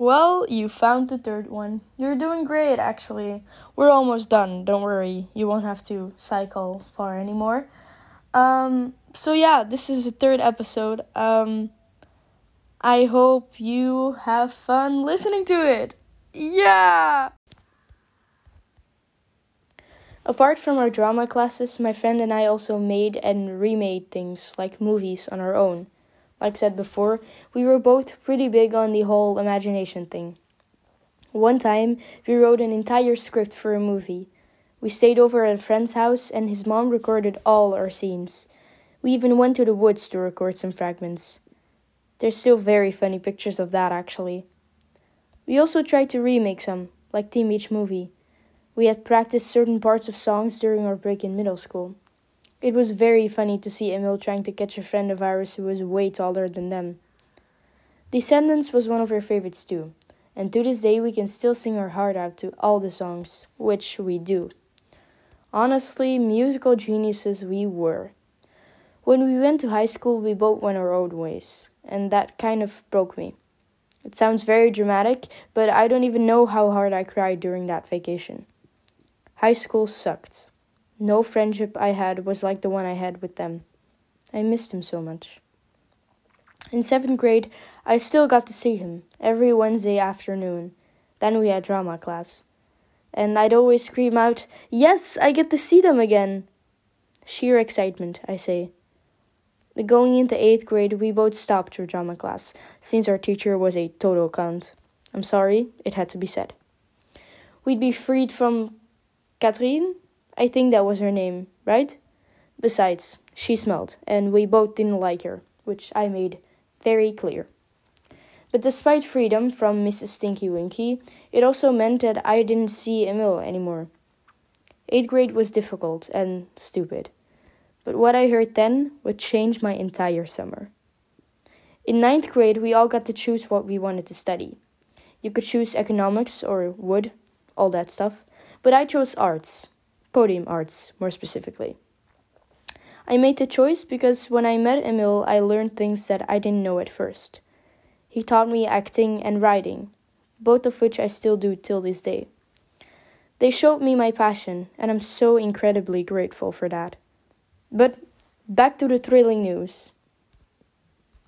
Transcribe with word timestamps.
Well, 0.00 0.46
you 0.48 0.70
found 0.70 1.10
the 1.10 1.18
third 1.18 1.48
one. 1.50 1.82
You're 1.98 2.16
doing 2.16 2.46
great, 2.46 2.78
actually. 2.78 3.44
We're 3.76 3.90
almost 3.90 4.30
done. 4.30 4.64
Don't 4.64 4.80
worry. 4.80 5.28
You 5.34 5.46
won't 5.46 5.66
have 5.66 5.84
to 5.92 6.14
cycle 6.16 6.86
far 6.96 7.20
anymore. 7.20 7.66
Um, 8.32 8.94
so 9.12 9.34
yeah, 9.34 9.62
this 9.62 9.90
is 9.90 10.06
the 10.06 10.10
third 10.10 10.40
episode. 10.40 11.02
Um, 11.14 11.68
I 12.80 13.04
hope 13.04 13.60
you 13.60 14.16
have 14.24 14.54
fun 14.54 15.02
listening 15.02 15.44
to 15.52 15.68
it. 15.68 15.96
Yeah! 16.32 17.32
Apart 20.24 20.58
from 20.58 20.78
our 20.78 20.88
drama 20.88 21.26
classes, 21.26 21.78
my 21.78 21.92
friend 21.92 22.22
and 22.22 22.32
I 22.32 22.46
also 22.46 22.78
made 22.78 23.18
and 23.18 23.60
remade 23.60 24.10
things 24.10 24.54
like 24.56 24.80
movies 24.80 25.28
on 25.28 25.40
our 25.40 25.54
own. 25.54 25.88
Like 26.40 26.56
said 26.56 26.74
before, 26.74 27.20
we 27.52 27.64
were 27.64 27.78
both 27.78 28.22
pretty 28.22 28.48
big 28.48 28.74
on 28.74 28.92
the 28.92 29.02
whole 29.02 29.38
imagination 29.38 30.06
thing. 30.06 30.38
One 31.32 31.58
time, 31.58 31.98
we 32.26 32.34
wrote 32.34 32.60
an 32.60 32.72
entire 32.72 33.14
script 33.14 33.52
for 33.52 33.74
a 33.74 33.80
movie. 33.80 34.28
We 34.80 34.88
stayed 34.88 35.18
over 35.18 35.44
at 35.44 35.54
a 35.54 35.62
friend's 35.62 35.92
house, 35.92 36.30
and 36.30 36.48
his 36.48 36.66
mom 36.66 36.88
recorded 36.88 37.38
all 37.44 37.74
our 37.74 37.90
scenes. 37.90 38.48
We 39.02 39.12
even 39.12 39.38
went 39.38 39.56
to 39.56 39.64
the 39.64 39.74
woods 39.74 40.08
to 40.08 40.18
record 40.18 40.56
some 40.56 40.72
fragments. 40.72 41.40
There's 42.18 42.36
still 42.36 42.56
very 42.56 42.90
funny 42.90 43.18
pictures 43.18 43.60
of 43.60 43.70
that, 43.70 43.92
actually. 43.92 44.46
We 45.46 45.58
also 45.58 45.82
tried 45.82 46.10
to 46.10 46.22
remake 46.22 46.60
some, 46.60 46.88
like 47.12 47.30
Teen 47.30 47.48
Beach 47.48 47.70
Movie. 47.70 48.10
We 48.74 48.86
had 48.86 49.04
practiced 49.04 49.46
certain 49.46 49.80
parts 49.80 50.08
of 50.08 50.16
songs 50.16 50.58
during 50.58 50.86
our 50.86 50.96
break 50.96 51.22
in 51.22 51.36
middle 51.36 51.56
school. 51.56 51.96
It 52.62 52.74
was 52.74 52.92
very 52.92 53.26
funny 53.26 53.56
to 53.56 53.70
see 53.70 53.94
Emil 53.94 54.18
trying 54.18 54.42
to 54.42 54.52
catch 54.52 54.76
a 54.76 54.82
friend 54.82 55.10
of 55.10 55.22
ours 55.22 55.54
who 55.54 55.62
was 55.62 55.82
way 55.82 56.10
taller 56.10 56.46
than 56.46 56.68
them. 56.68 56.98
Descendants 58.10 58.70
was 58.70 58.86
one 58.86 59.00
of 59.00 59.10
our 59.10 59.22
favorites 59.22 59.64
too, 59.64 59.94
and 60.36 60.52
to 60.52 60.62
this 60.62 60.82
day 60.82 61.00
we 61.00 61.10
can 61.10 61.26
still 61.26 61.54
sing 61.54 61.78
our 61.78 61.88
heart 61.88 62.16
out 62.16 62.36
to 62.36 62.52
all 62.58 62.78
the 62.78 62.90
songs, 62.90 63.46
which 63.56 63.98
we 63.98 64.18
do. 64.18 64.50
Honestly, 65.54 66.18
musical 66.18 66.76
geniuses 66.76 67.46
we 67.46 67.64
were. 67.64 68.12
When 69.04 69.24
we 69.24 69.40
went 69.40 69.60
to 69.62 69.70
high 69.70 69.86
school, 69.86 70.18
we 70.20 70.34
both 70.34 70.60
went 70.60 70.76
our 70.76 70.92
own 70.92 71.16
ways, 71.16 71.70
and 71.82 72.10
that 72.10 72.36
kind 72.36 72.62
of 72.62 72.84
broke 72.90 73.16
me. 73.16 73.34
It 74.04 74.14
sounds 74.14 74.44
very 74.44 74.70
dramatic, 74.70 75.28
but 75.54 75.70
I 75.70 75.88
don't 75.88 76.04
even 76.04 76.26
know 76.26 76.44
how 76.44 76.70
hard 76.70 76.92
I 76.92 77.04
cried 77.04 77.40
during 77.40 77.66
that 77.66 77.88
vacation. 77.88 78.44
High 79.36 79.54
school 79.54 79.86
sucked. 79.86 80.49
No 81.00 81.24
friendship 81.24 81.76
I 81.76 81.88
had 81.88 82.24
was 82.24 82.44
like 82.44 82.60
the 82.60 82.70
one 82.70 82.86
I 82.86 82.92
had 82.92 83.20
with 83.20 83.34
them. 83.34 83.64
I 84.32 84.44
missed 84.44 84.72
him 84.72 84.82
so 84.82 85.02
much. 85.02 85.40
In 86.70 86.84
seventh 86.84 87.18
grade, 87.18 87.50
I 87.84 87.96
still 87.96 88.28
got 88.28 88.46
to 88.46 88.52
see 88.52 88.76
him 88.76 89.02
every 89.18 89.52
Wednesday 89.52 89.98
afternoon. 89.98 90.76
Then 91.18 91.40
we 91.40 91.48
had 91.48 91.64
drama 91.64 91.98
class 91.98 92.44
and 93.12 93.38
I'd 93.38 93.52
always 93.52 93.84
scream 93.84 94.16
out, 94.16 94.46
Yes, 94.70 95.18
I 95.20 95.32
get 95.32 95.50
to 95.50 95.58
see 95.58 95.80
them 95.80 95.98
again! 95.98 96.46
Sheer 97.24 97.58
excitement, 97.58 98.20
I 98.28 98.36
say. 98.36 98.70
Going 99.86 100.16
into 100.16 100.42
eighth 100.42 100.66
grade, 100.66 100.94
we 100.94 101.10
both 101.10 101.34
stopped 101.34 101.78
our 101.80 101.86
drama 101.86 102.16
class, 102.16 102.54
since 102.80 103.08
our 103.08 103.18
teacher 103.18 103.56
was 103.56 103.76
a 103.76 103.88
total 103.98 104.28
cunt. 104.28 104.74
I'm 105.14 105.22
sorry, 105.22 105.68
it 105.84 105.94
had 105.94 106.08
to 106.10 106.18
be 106.18 106.26
said. 106.26 106.52
We'd 107.64 107.80
be 107.80 107.92
freed 107.92 108.30
from 108.30 108.76
Catherine? 109.40 109.96
I 110.40 110.48
think 110.48 110.70
that 110.70 110.86
was 110.86 111.00
her 111.00 111.12
name, 111.12 111.48
right? 111.66 111.98
Besides, 112.58 113.18
she 113.34 113.56
smelled, 113.56 113.98
and 114.06 114.32
we 114.32 114.46
both 114.46 114.74
didn't 114.74 114.98
like 114.98 115.20
her, 115.24 115.42
which 115.64 115.92
I 115.94 116.08
made 116.08 116.38
very 116.82 117.12
clear. 117.12 117.46
But 118.50 118.62
despite 118.62 119.04
freedom 119.04 119.50
from 119.50 119.84
Mrs. 119.84 120.08
Stinky 120.08 120.48
Winky, 120.48 121.02
it 121.30 121.44
also 121.44 121.70
meant 121.70 122.00
that 122.00 122.26
I 122.26 122.42
didn't 122.42 122.70
see 122.70 123.06
Emil 123.06 123.40
anymore. 123.40 123.88
Eighth 124.88 125.08
grade 125.08 125.32
was 125.32 125.50
difficult 125.50 126.08
and 126.08 126.46
stupid, 126.56 127.10
but 127.84 127.96
what 127.96 128.14
I 128.14 128.28
heard 128.28 128.54
then 128.54 128.92
would 129.04 129.18
change 129.18 129.60
my 129.60 129.74
entire 129.74 130.24
summer. 130.24 130.70
In 131.84 132.00
ninth 132.00 132.32
grade, 132.32 132.56
we 132.56 132.72
all 132.72 132.88
got 132.88 133.04
to 133.04 133.12
choose 133.12 133.50
what 133.50 133.66
we 133.66 133.78
wanted 133.78 134.06
to 134.06 134.14
study. 134.14 134.56
You 135.20 135.30
could 135.30 135.44
choose 135.44 135.76
economics 135.76 136.42
or 136.42 136.70
wood, 136.70 137.12
all 137.58 137.68
that 137.68 137.90
stuff, 137.90 138.24
but 138.62 138.72
I 138.72 138.86
chose 138.86 139.14
arts, 139.16 139.68
podium 140.12 140.44
arts 140.46 140.92
more 140.98 141.10
specifically. 141.10 141.76
I 143.06 143.16
made 143.16 143.38
the 143.38 143.46
choice 143.46 143.84
because 143.84 144.30
when 144.30 144.46
I 144.46 144.56
met 144.56 144.84
Emil, 144.84 145.24
I 145.26 145.40
learned 145.40 145.76
things 145.76 146.06
that 146.08 146.24
I 146.28 146.38
didn't 146.38 146.62
know 146.62 146.78
at 146.78 146.88
first. 146.88 147.40
He 148.08 148.22
taught 148.22 148.48
me 148.48 148.66
acting 148.66 149.22
and 149.22 149.40
writing, 149.42 149.90
both 150.38 150.66
of 150.66 150.80
which 150.80 151.00
I 151.00 151.06
still 151.06 151.36
do 151.36 151.56
till 151.56 151.80
this 151.80 152.02
day. 152.02 152.28
They 153.38 153.50
showed 153.50 153.80
me 153.80 153.94
my 153.94 154.10
passion, 154.10 154.68
and 154.78 154.90
I'm 154.90 155.00
so 155.00 155.36
incredibly 155.36 156.02
grateful 156.02 156.52
for 156.52 156.68
that. 156.68 156.96
But 157.72 157.96
back 158.48 158.78
to 158.78 158.88
the 158.88 158.98
thrilling 158.98 159.42
news. 159.42 159.92